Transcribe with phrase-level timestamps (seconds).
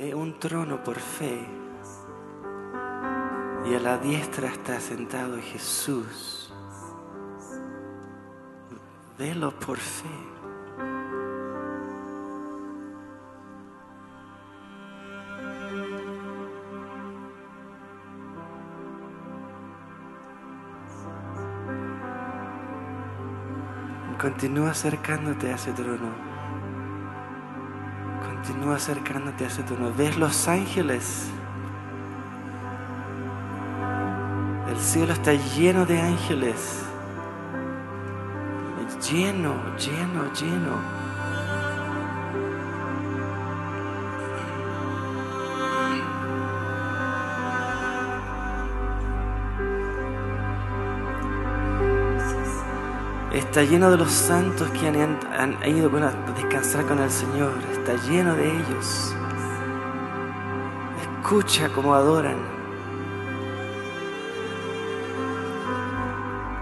[0.00, 1.46] Ve un trono por fe.
[3.66, 6.50] Y a la diestra está sentado Jesús.
[9.18, 10.08] Velo por fe.
[24.18, 26.29] Continúa acercándote a ese trono.
[28.46, 29.92] Continúa acercándote a ese trono.
[29.92, 31.28] ¿Ves los ángeles?
[34.70, 36.84] El cielo está lleno de ángeles.
[39.10, 41.09] Lleno, lleno, lleno.
[53.50, 57.50] Está lleno de los santos que han, ido a descansar con el Señor.
[57.72, 59.12] Está lleno de ellos.
[61.02, 62.36] Escucha cómo adoran.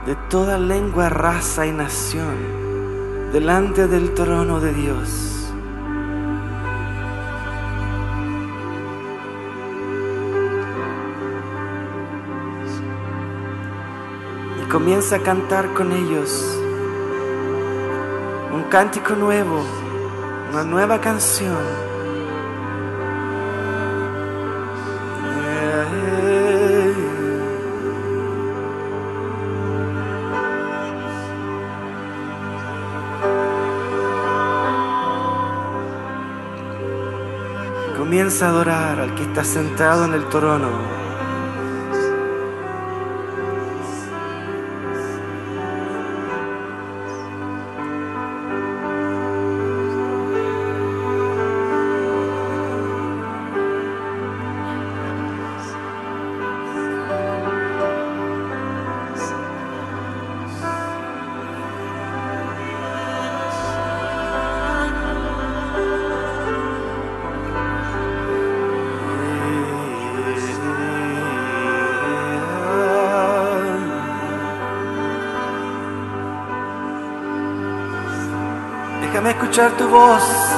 [0.07, 3.33] De toda lengua, raza y nación.
[3.35, 5.53] Delante del trono de Dios.
[14.65, 16.59] Y comienza a cantar con ellos
[18.69, 19.65] cántico nuevo,
[20.53, 21.57] una nueva canción.
[37.97, 41.08] Comienza a adorar al que está sentado en el trono.
[79.59, 80.58] Escuchar tu.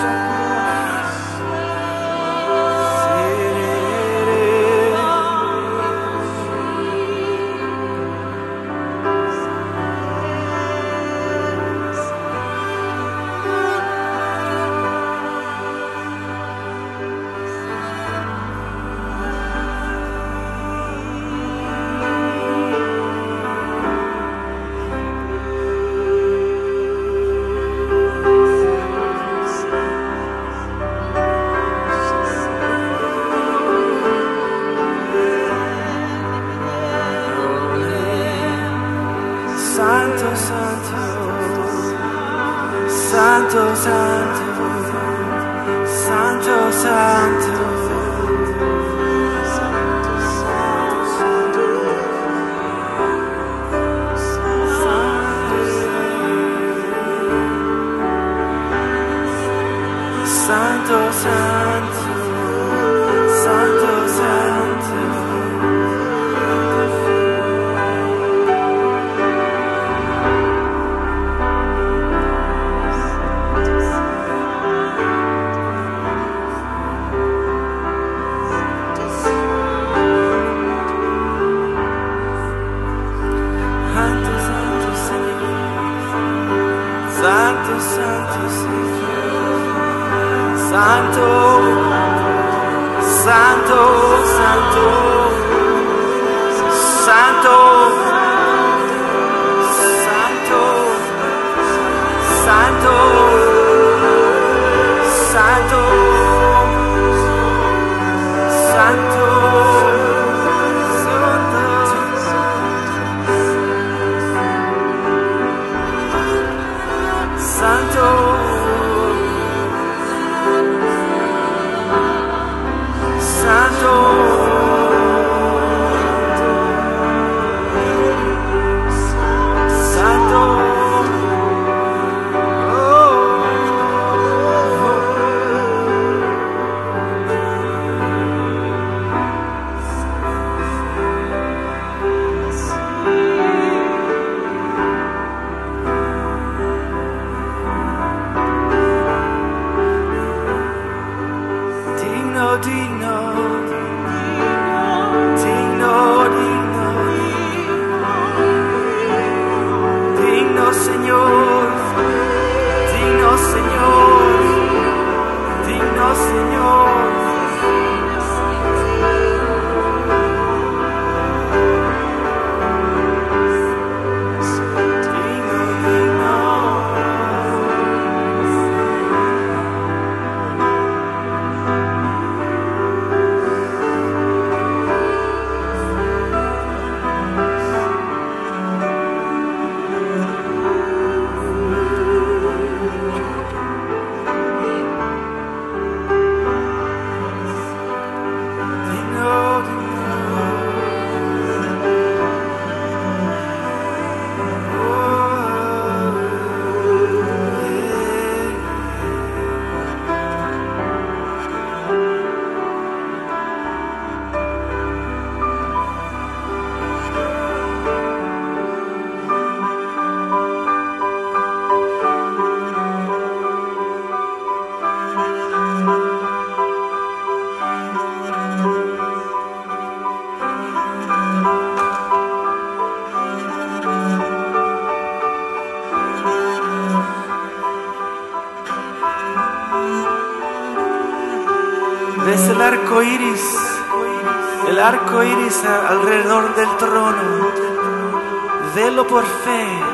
[245.10, 247.50] Arco iris alrededor del trono.
[248.74, 249.89] Velo por fe.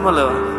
[0.00, 0.30] Cantémoslo.
[0.30, 0.49] Jesús,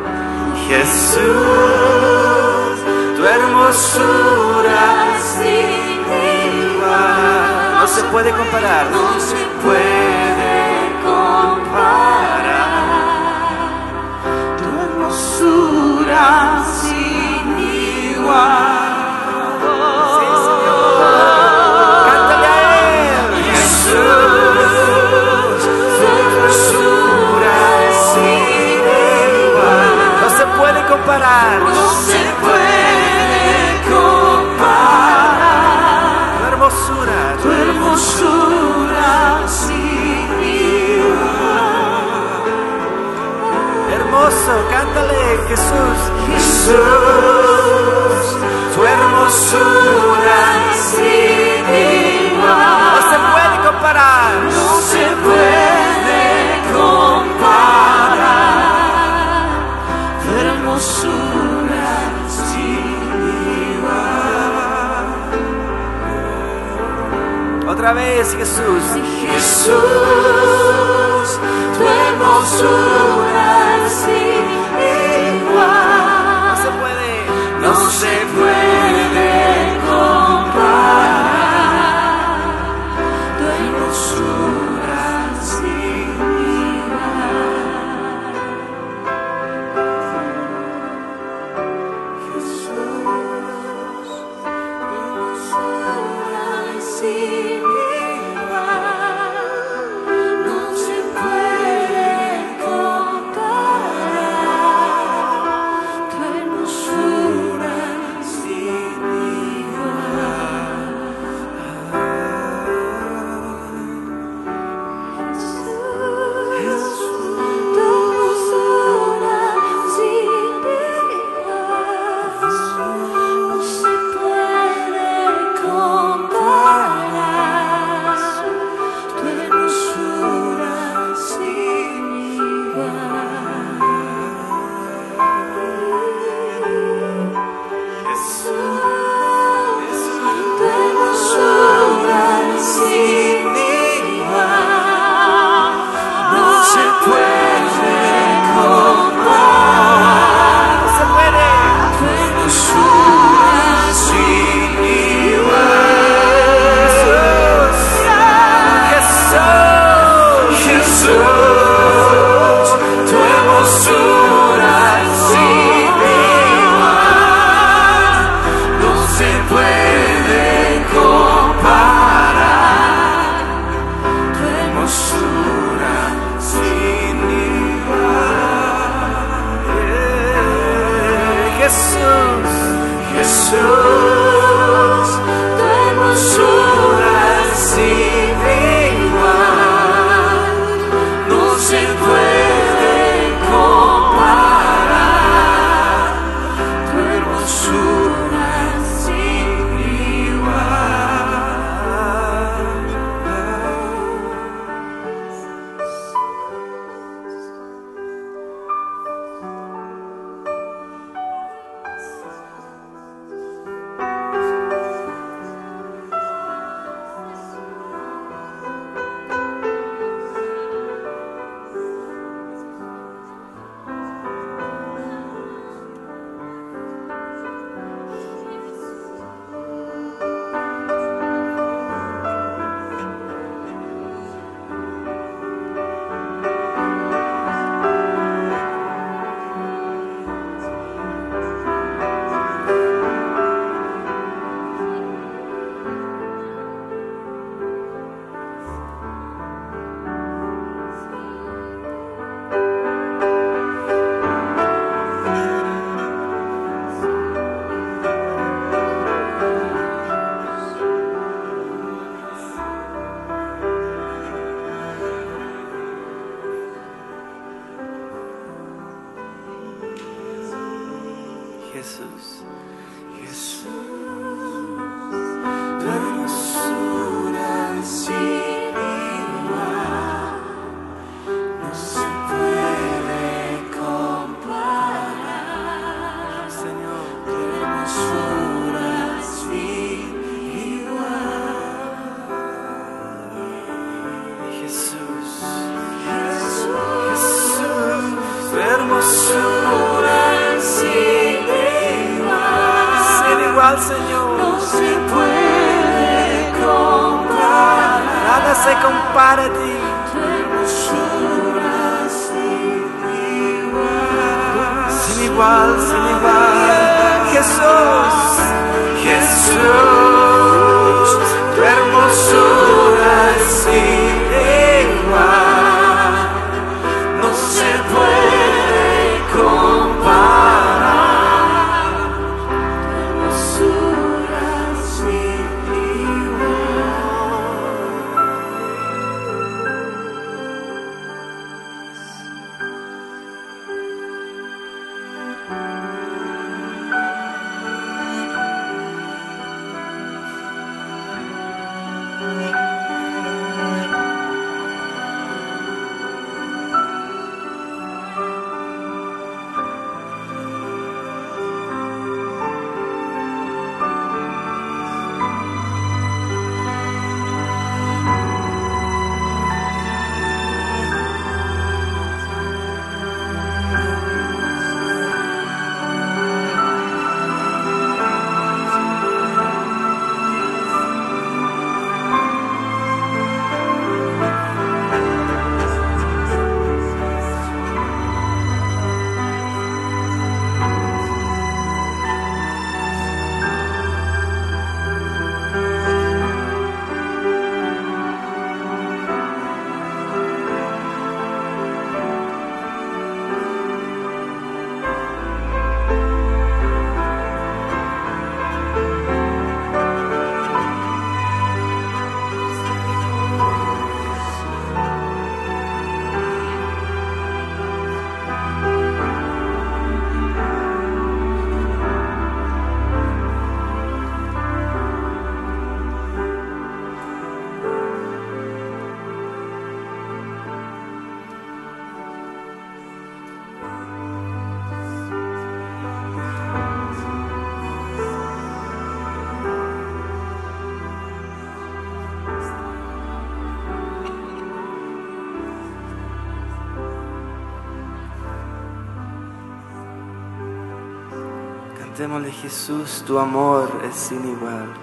[452.01, 454.73] Cantémosle Jesús, tu amor es sin igual.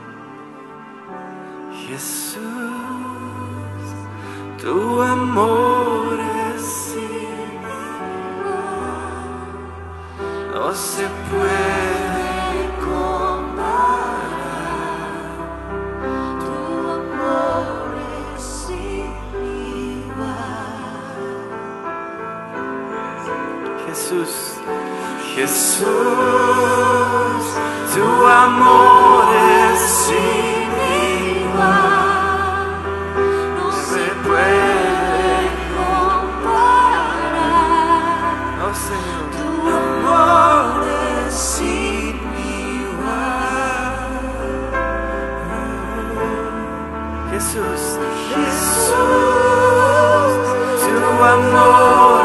[1.89, 2.39] Jesús,
[4.63, 5.78] tu amor.
[51.29, 52.18] amor.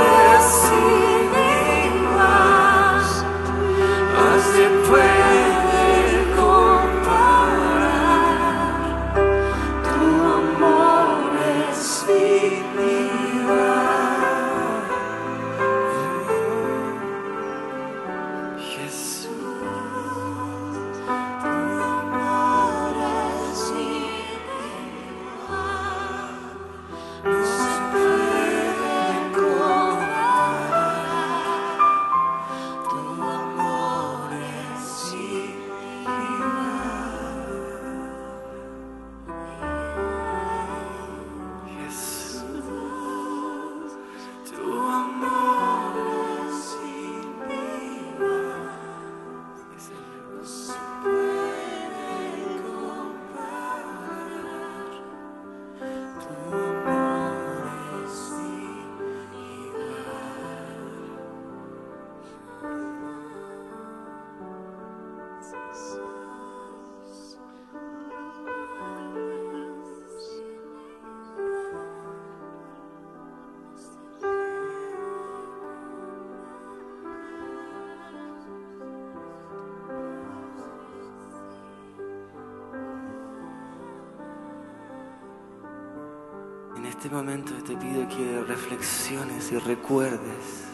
[89.52, 90.68] y recuerdes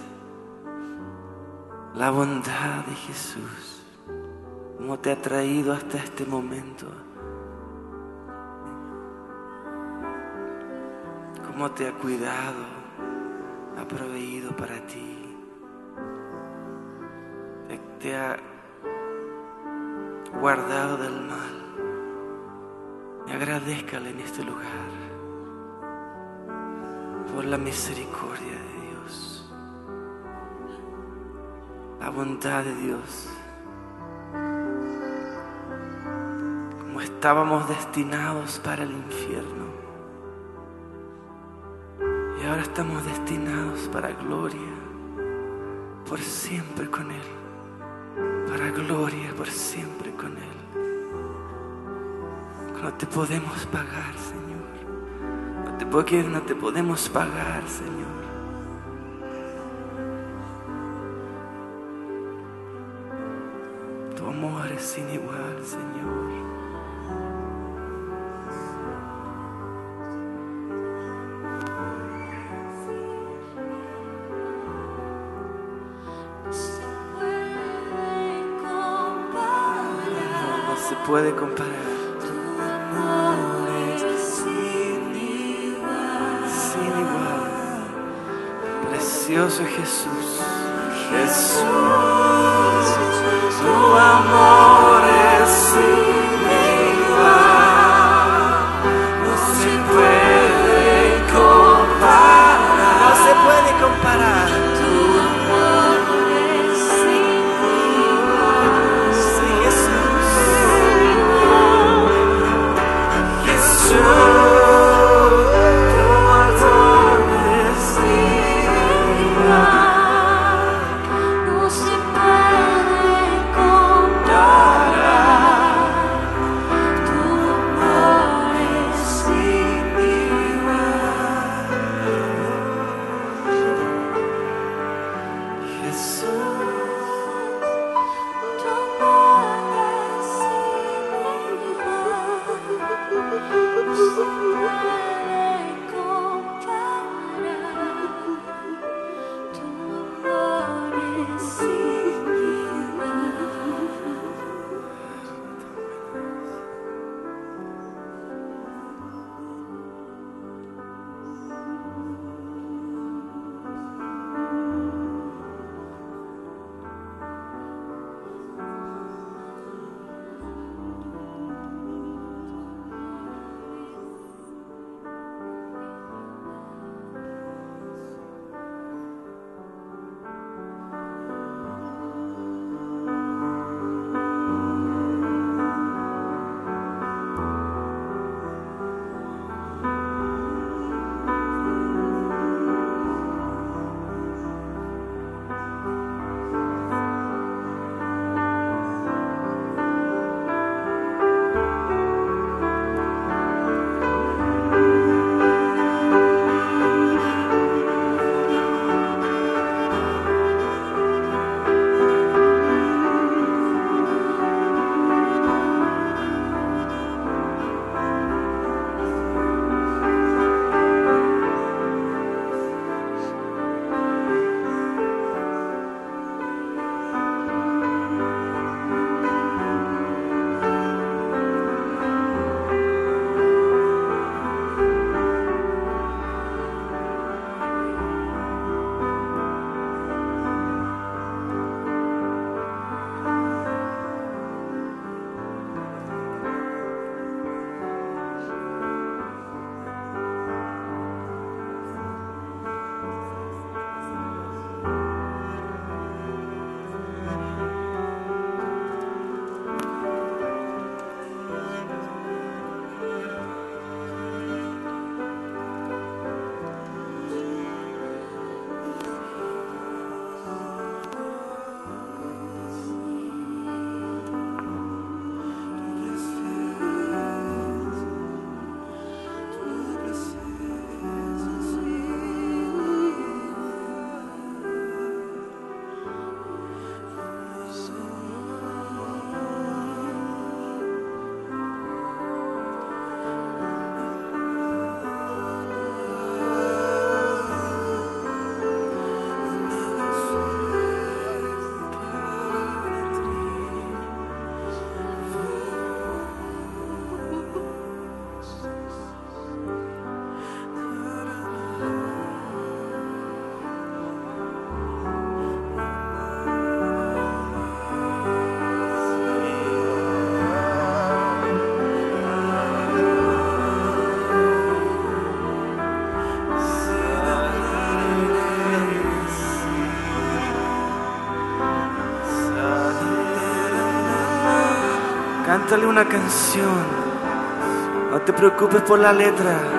[1.95, 3.84] la bondad de Jesús,
[4.77, 6.86] cómo te ha traído hasta este momento,
[11.47, 12.65] cómo te ha cuidado,
[13.79, 15.36] ha proveído para ti,
[17.67, 18.38] te, te ha
[20.39, 21.60] guardado del mal.
[23.27, 25.08] Y agradezcale en este lugar
[27.33, 29.49] por la misericordia de Dios,
[31.99, 33.29] la bondad de Dios.
[36.79, 39.65] Como estábamos destinados para el infierno
[42.41, 44.73] y ahora estamos destinados para gloria
[46.07, 50.59] por siempre con Él, para gloria por siempre con Él.
[52.81, 54.48] No te podemos pagar, Señor.
[55.91, 58.28] Porque no te podemos pagar, Señor.
[88.89, 90.41] Precioso Jesús.
[91.12, 91.63] Jesús,
[93.62, 95.04] Tu amor
[95.41, 96.41] es sin
[96.89, 97.78] igual.
[99.25, 102.58] No se puede comparar.
[103.02, 104.49] No se puede comparar.
[335.69, 336.83] Cántale una canción.
[338.09, 339.79] No te preocupes por la letra.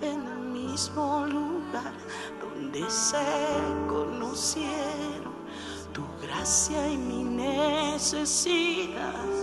[0.00, 1.92] en el mismo lugar
[2.40, 3.18] donde se
[3.88, 5.34] conocieron
[5.92, 9.37] tu gracia y mi necesidad.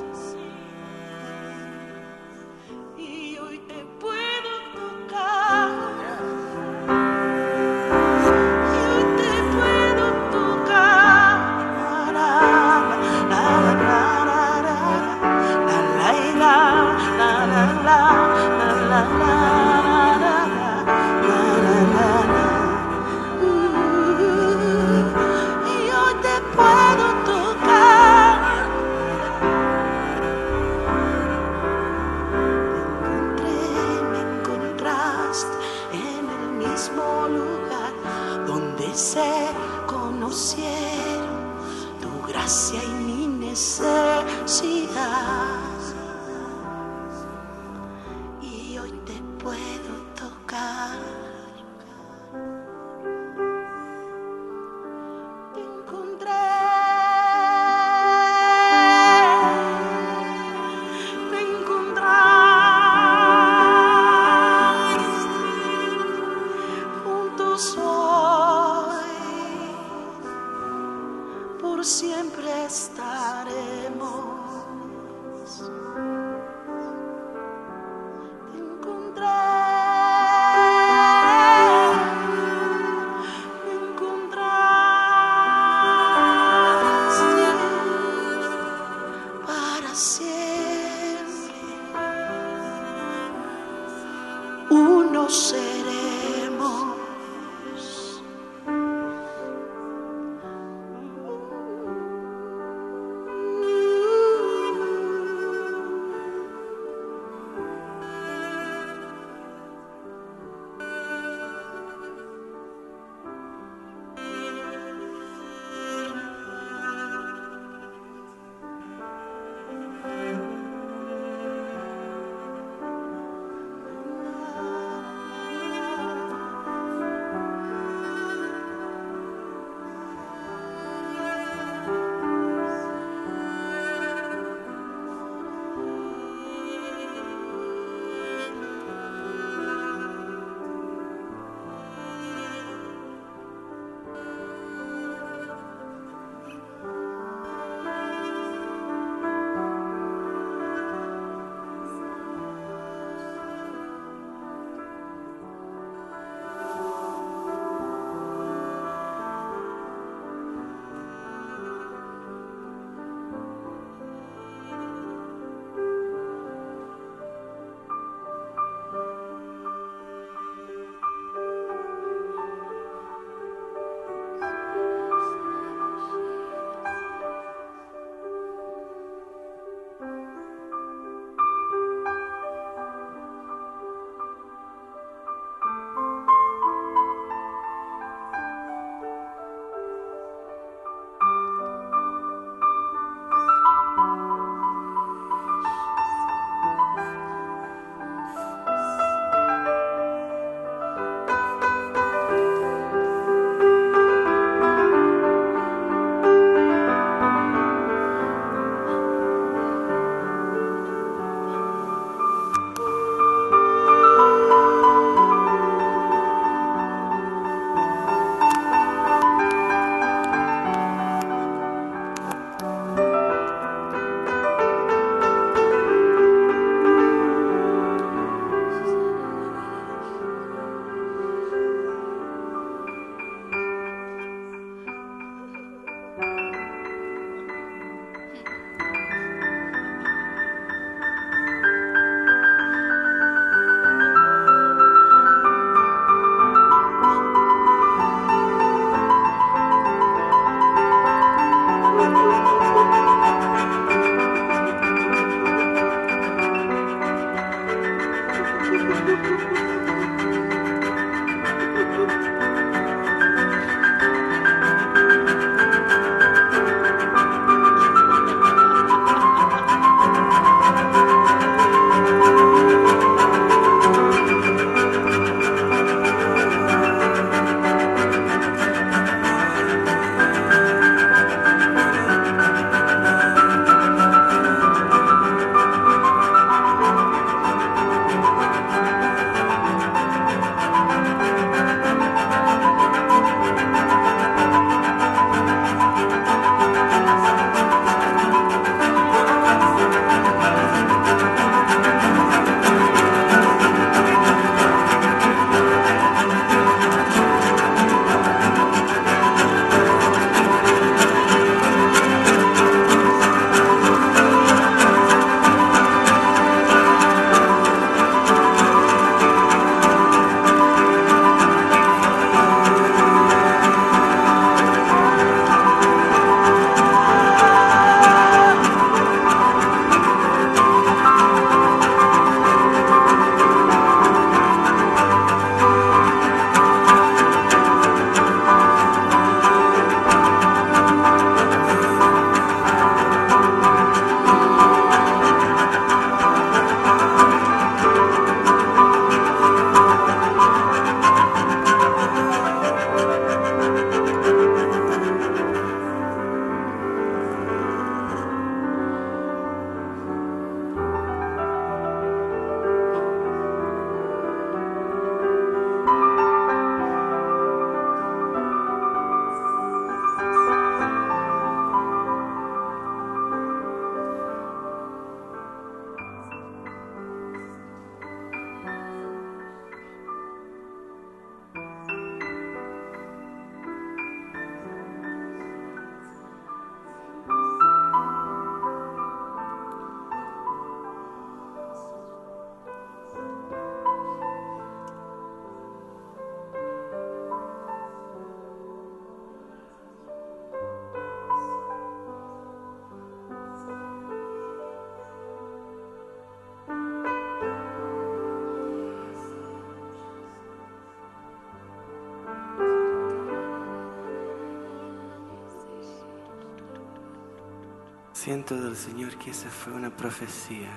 [418.25, 420.75] Siento del Señor que esa fue una profecía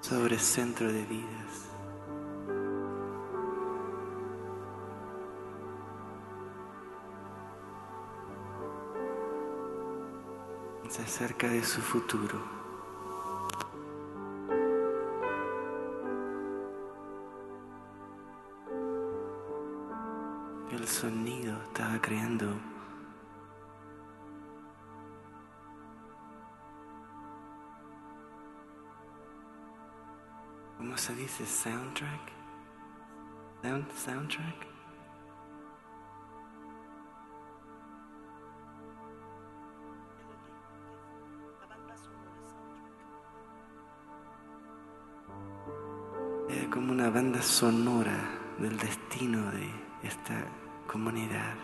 [0.00, 1.68] sobre centro de vidas.
[10.88, 12.55] Se acerca de su futuro.
[31.06, 31.46] Se dice?
[31.46, 32.32] Soundtrack?
[33.62, 34.66] Sound, soundtrack?
[46.72, 48.18] Como una banda sonora
[48.58, 49.70] del destino de
[50.02, 50.44] esta
[50.86, 51.54] comunidad.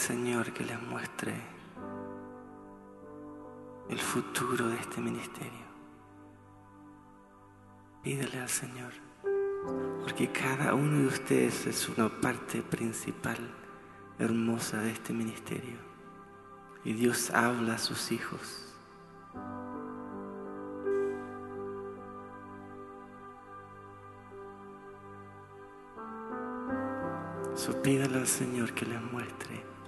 [0.00, 1.34] Señor que les muestre
[3.90, 5.66] el futuro de este ministerio.
[8.02, 8.92] Pídale al Señor,
[10.02, 13.36] porque cada uno de ustedes es una parte principal,
[14.18, 15.76] hermosa de este ministerio.
[16.82, 18.74] Y Dios habla a sus hijos.
[27.54, 29.79] So, pídale al Señor que les muestre.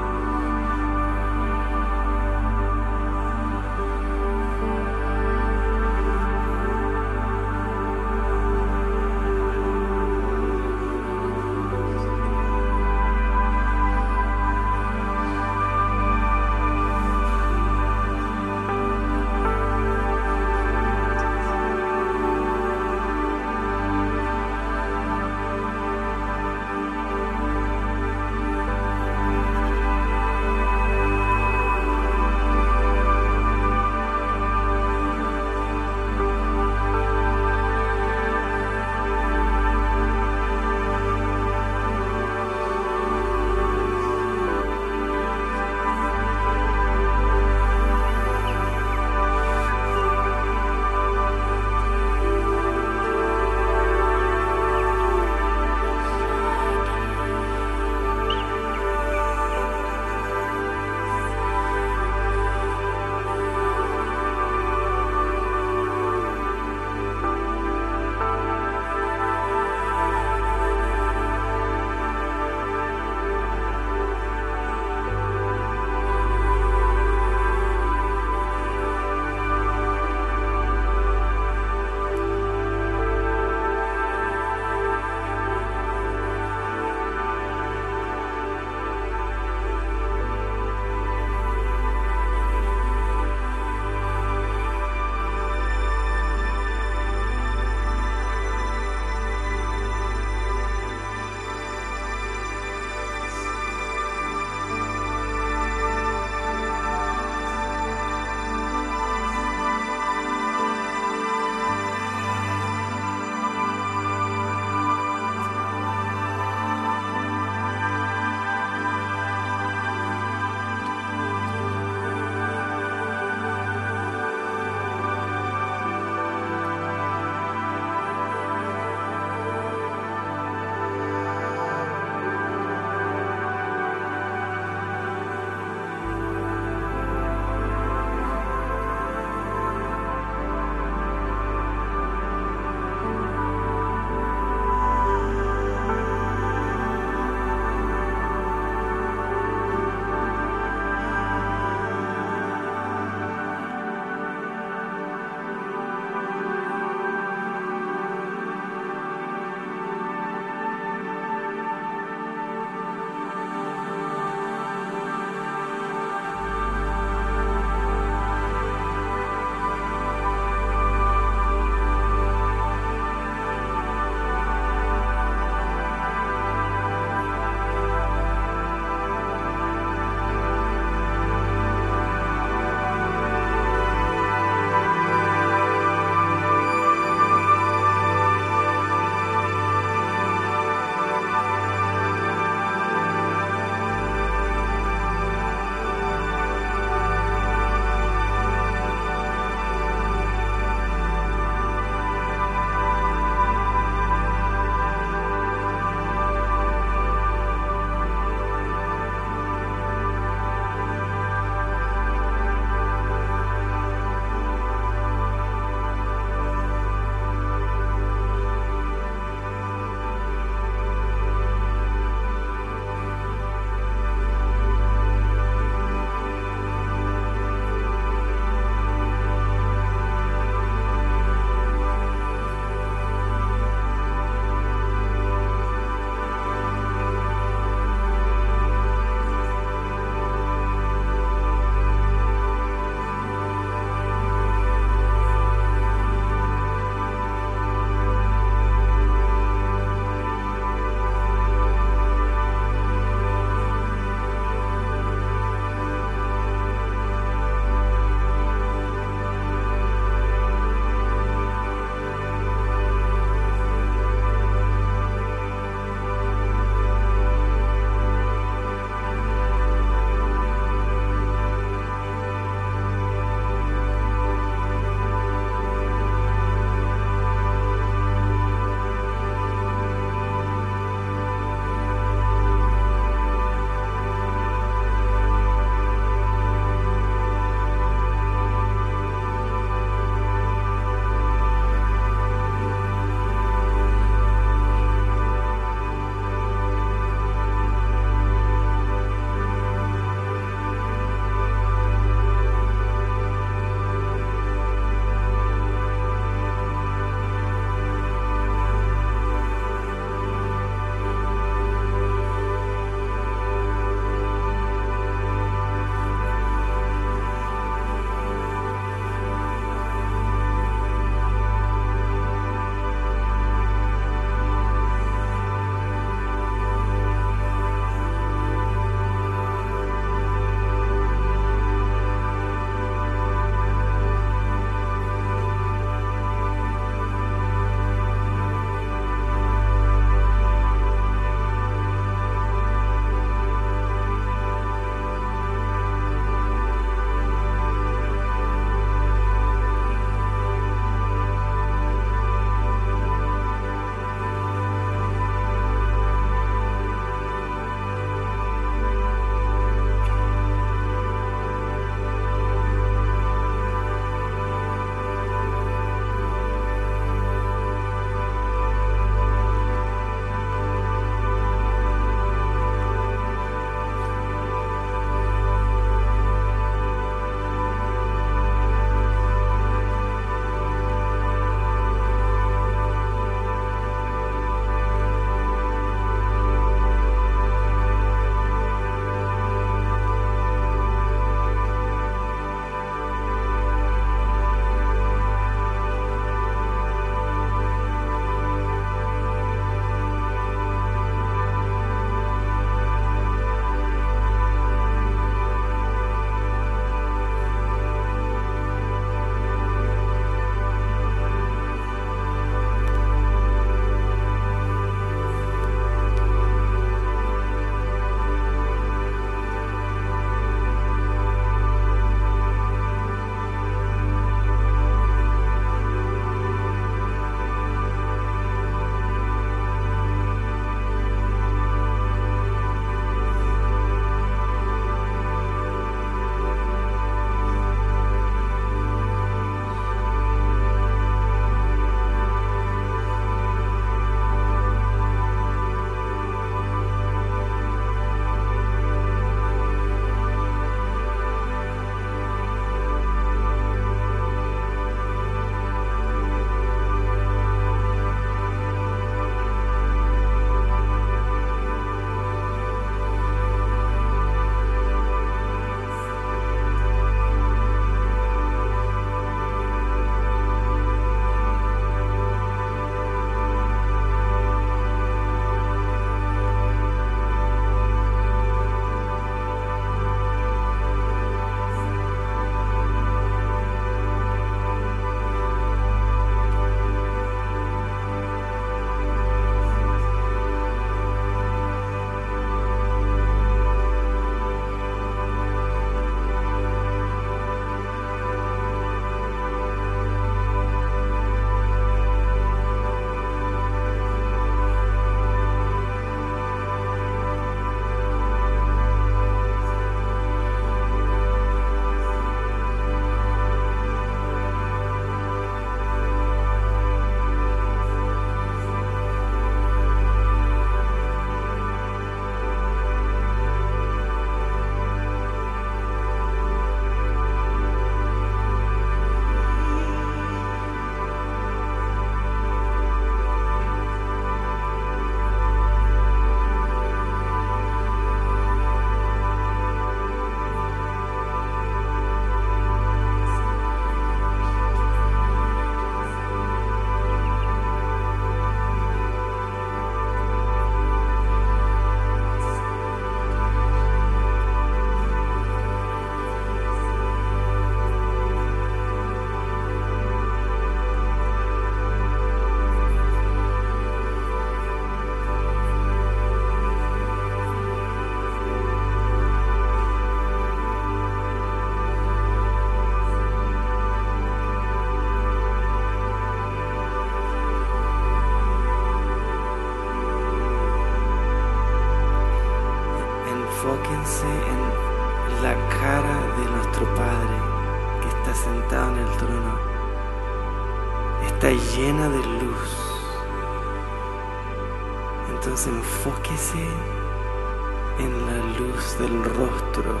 [597.98, 600.00] En la luz del rostro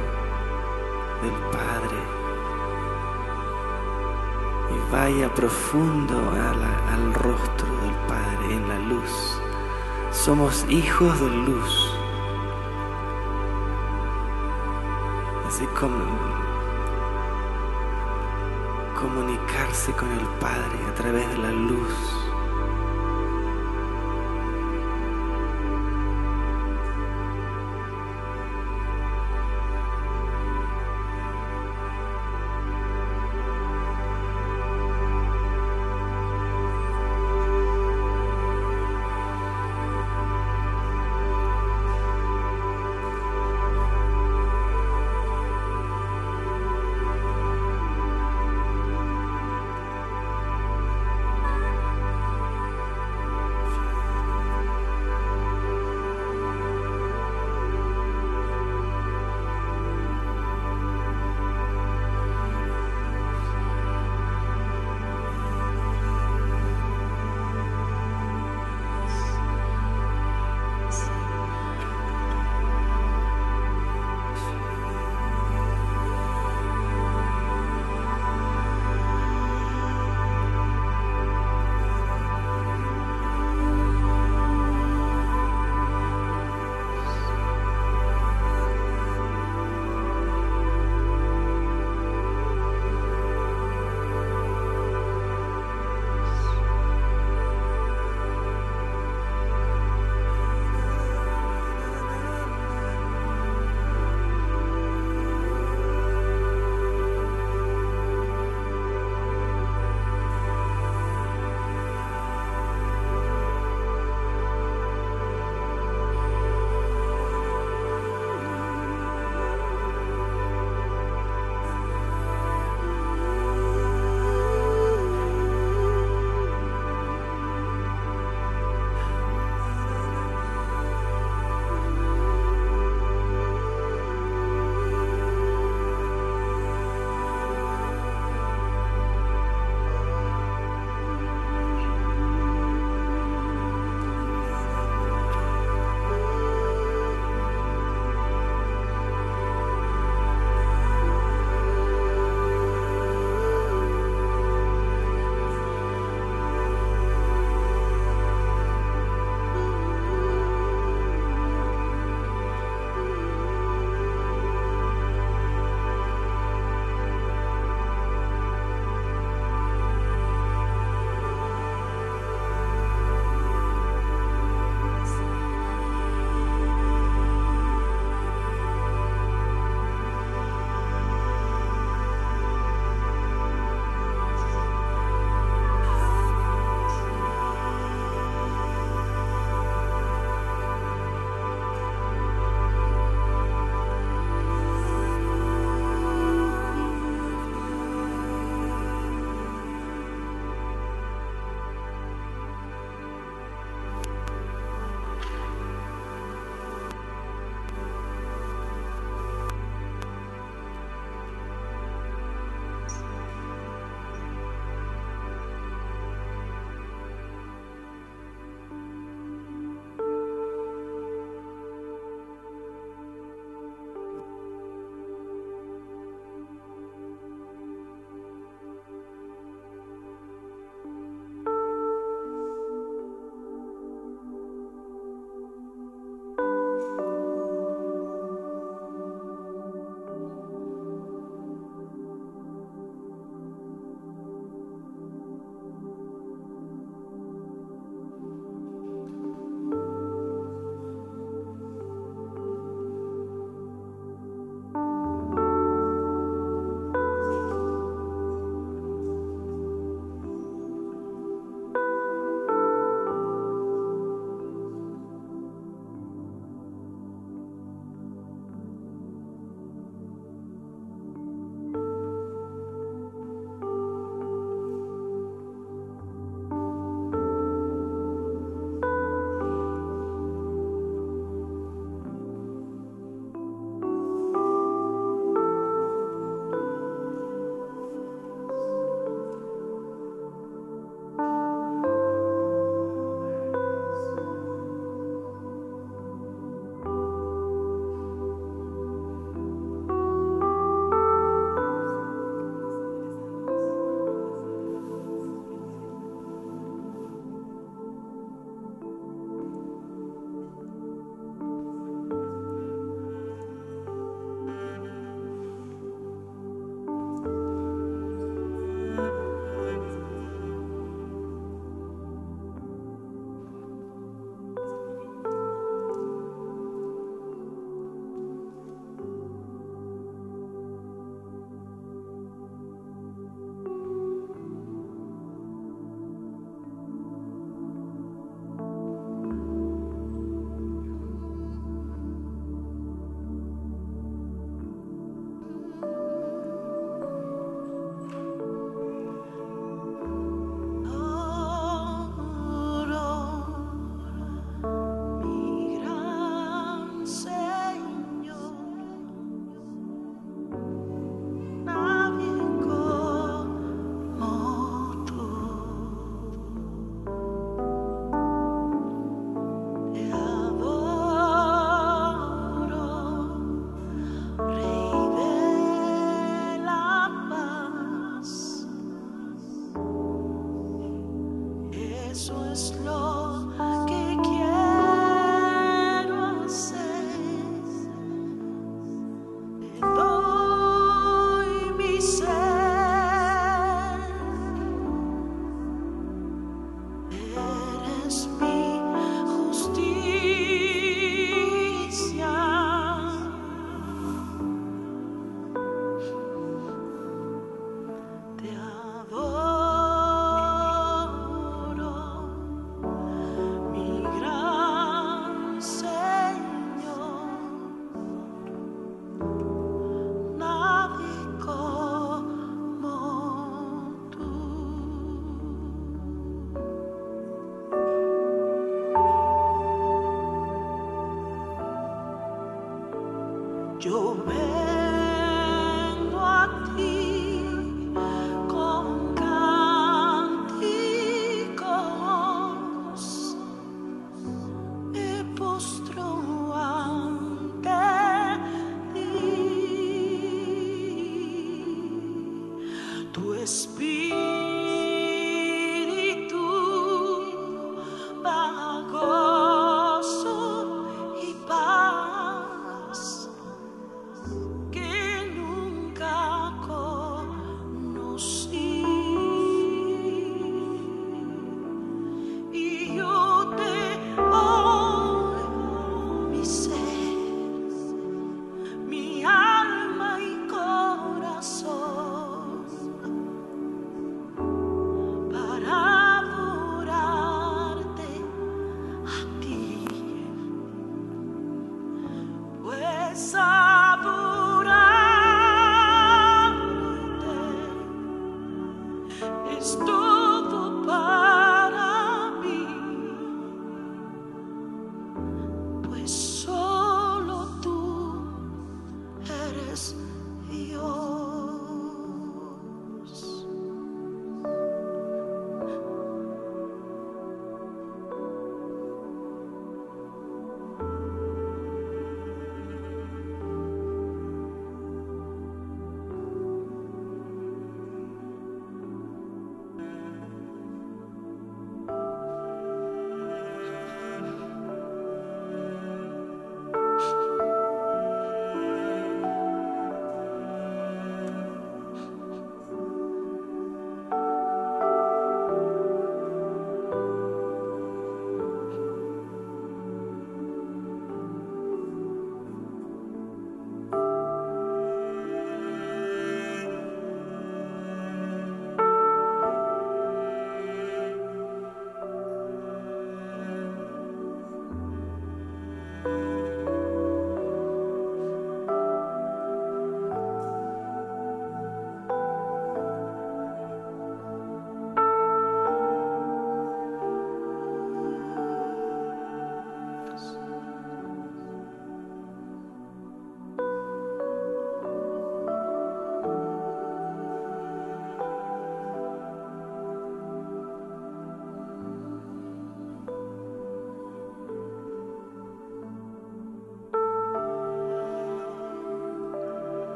[1.22, 1.98] del Padre
[4.70, 6.30] y vaya profundo
[6.90, 9.40] al rostro del Padre en la luz.
[10.10, 11.90] Somos hijos de luz.
[15.46, 16.04] Así como
[18.98, 21.73] comunicarse con el Padre a través de la luz.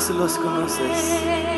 [0.00, 1.49] todos los conoces.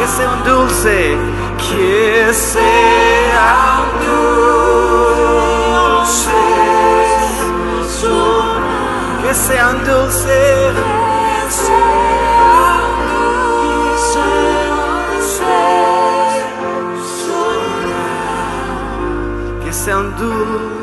[0.00, 1.18] que sea é un dulce,
[1.58, 2.60] que sea
[3.60, 3.98] é un
[5.84, 6.30] dulce,
[9.22, 10.40] que sea é un dulce.
[19.62, 20.79] Que sea un dulce.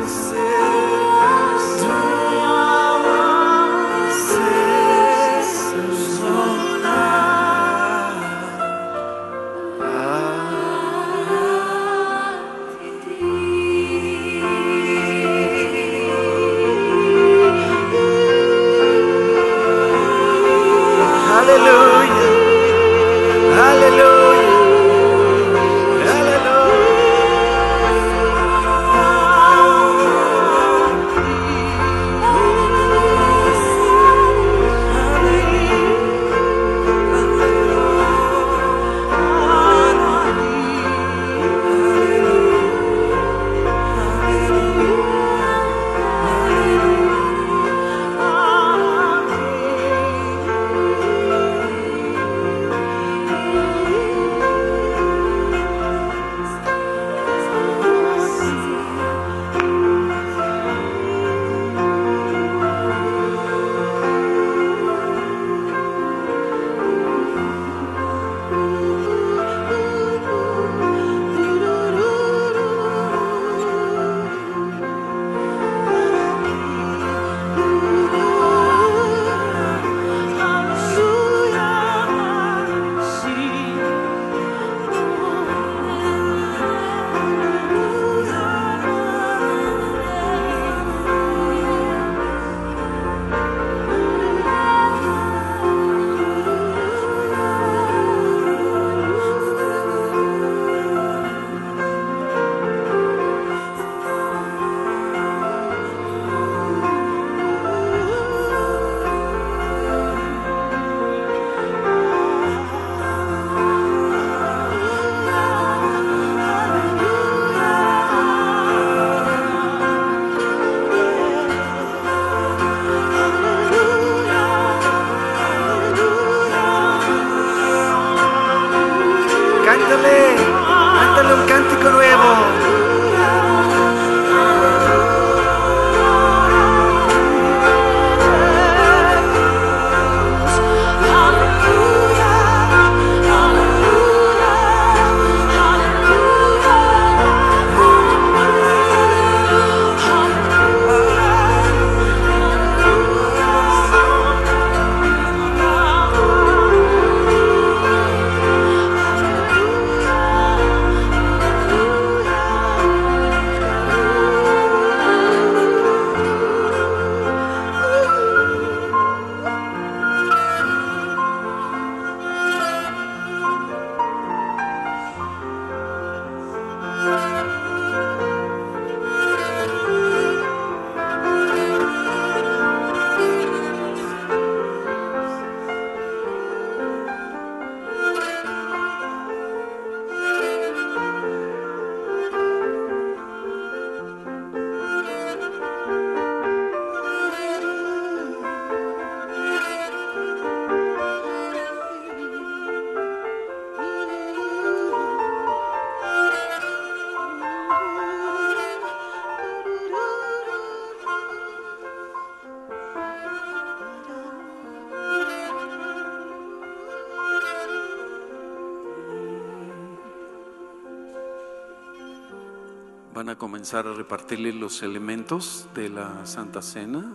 [223.38, 227.14] Comenzar a repartirle los elementos de la Santa Cena.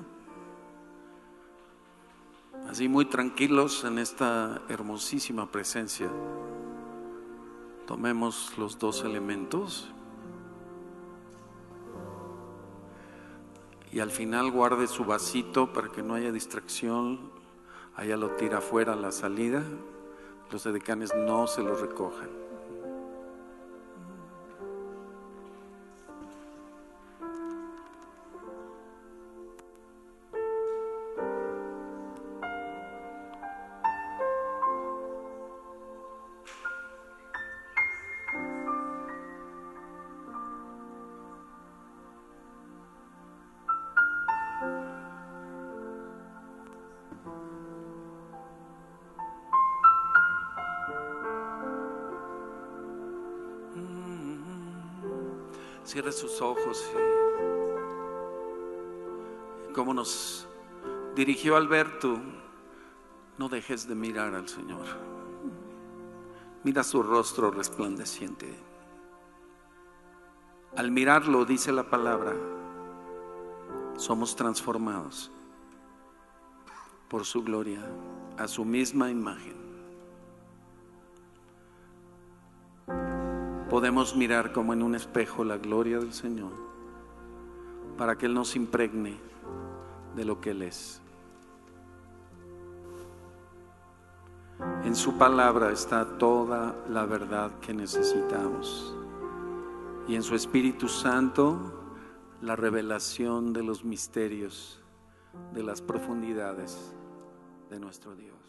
[2.69, 6.09] Así muy tranquilos en esta hermosísima presencia.
[7.85, 9.91] Tomemos los dos elementos.
[13.91, 17.19] Y al final guarde su vasito para que no haya distracción.
[17.95, 19.61] Allá lo tira afuera a la salida.
[20.51, 22.42] Los decanes no se lo recojan.
[55.93, 56.83] Cierre sus ojos
[59.69, 60.47] y como nos
[61.15, 62.17] dirigió Alberto,
[63.37, 64.87] no dejes de mirar al Señor.
[66.63, 68.51] Mira su rostro resplandeciente.
[70.75, 72.33] Al mirarlo, dice la palabra,
[73.95, 75.29] somos transformados
[77.07, 77.87] por su gloria
[78.39, 79.62] a su misma imagen.
[83.73, 86.51] Podemos mirar como en un espejo la gloria del Señor
[87.97, 89.17] para que Él nos impregne
[90.15, 91.01] de lo que Él es.
[94.83, 98.95] En su palabra está toda la verdad que necesitamos.
[100.07, 101.57] Y en su Espíritu Santo
[102.41, 104.83] la revelación de los misterios,
[105.51, 106.93] de las profundidades
[107.71, 108.42] de nuestro Dios.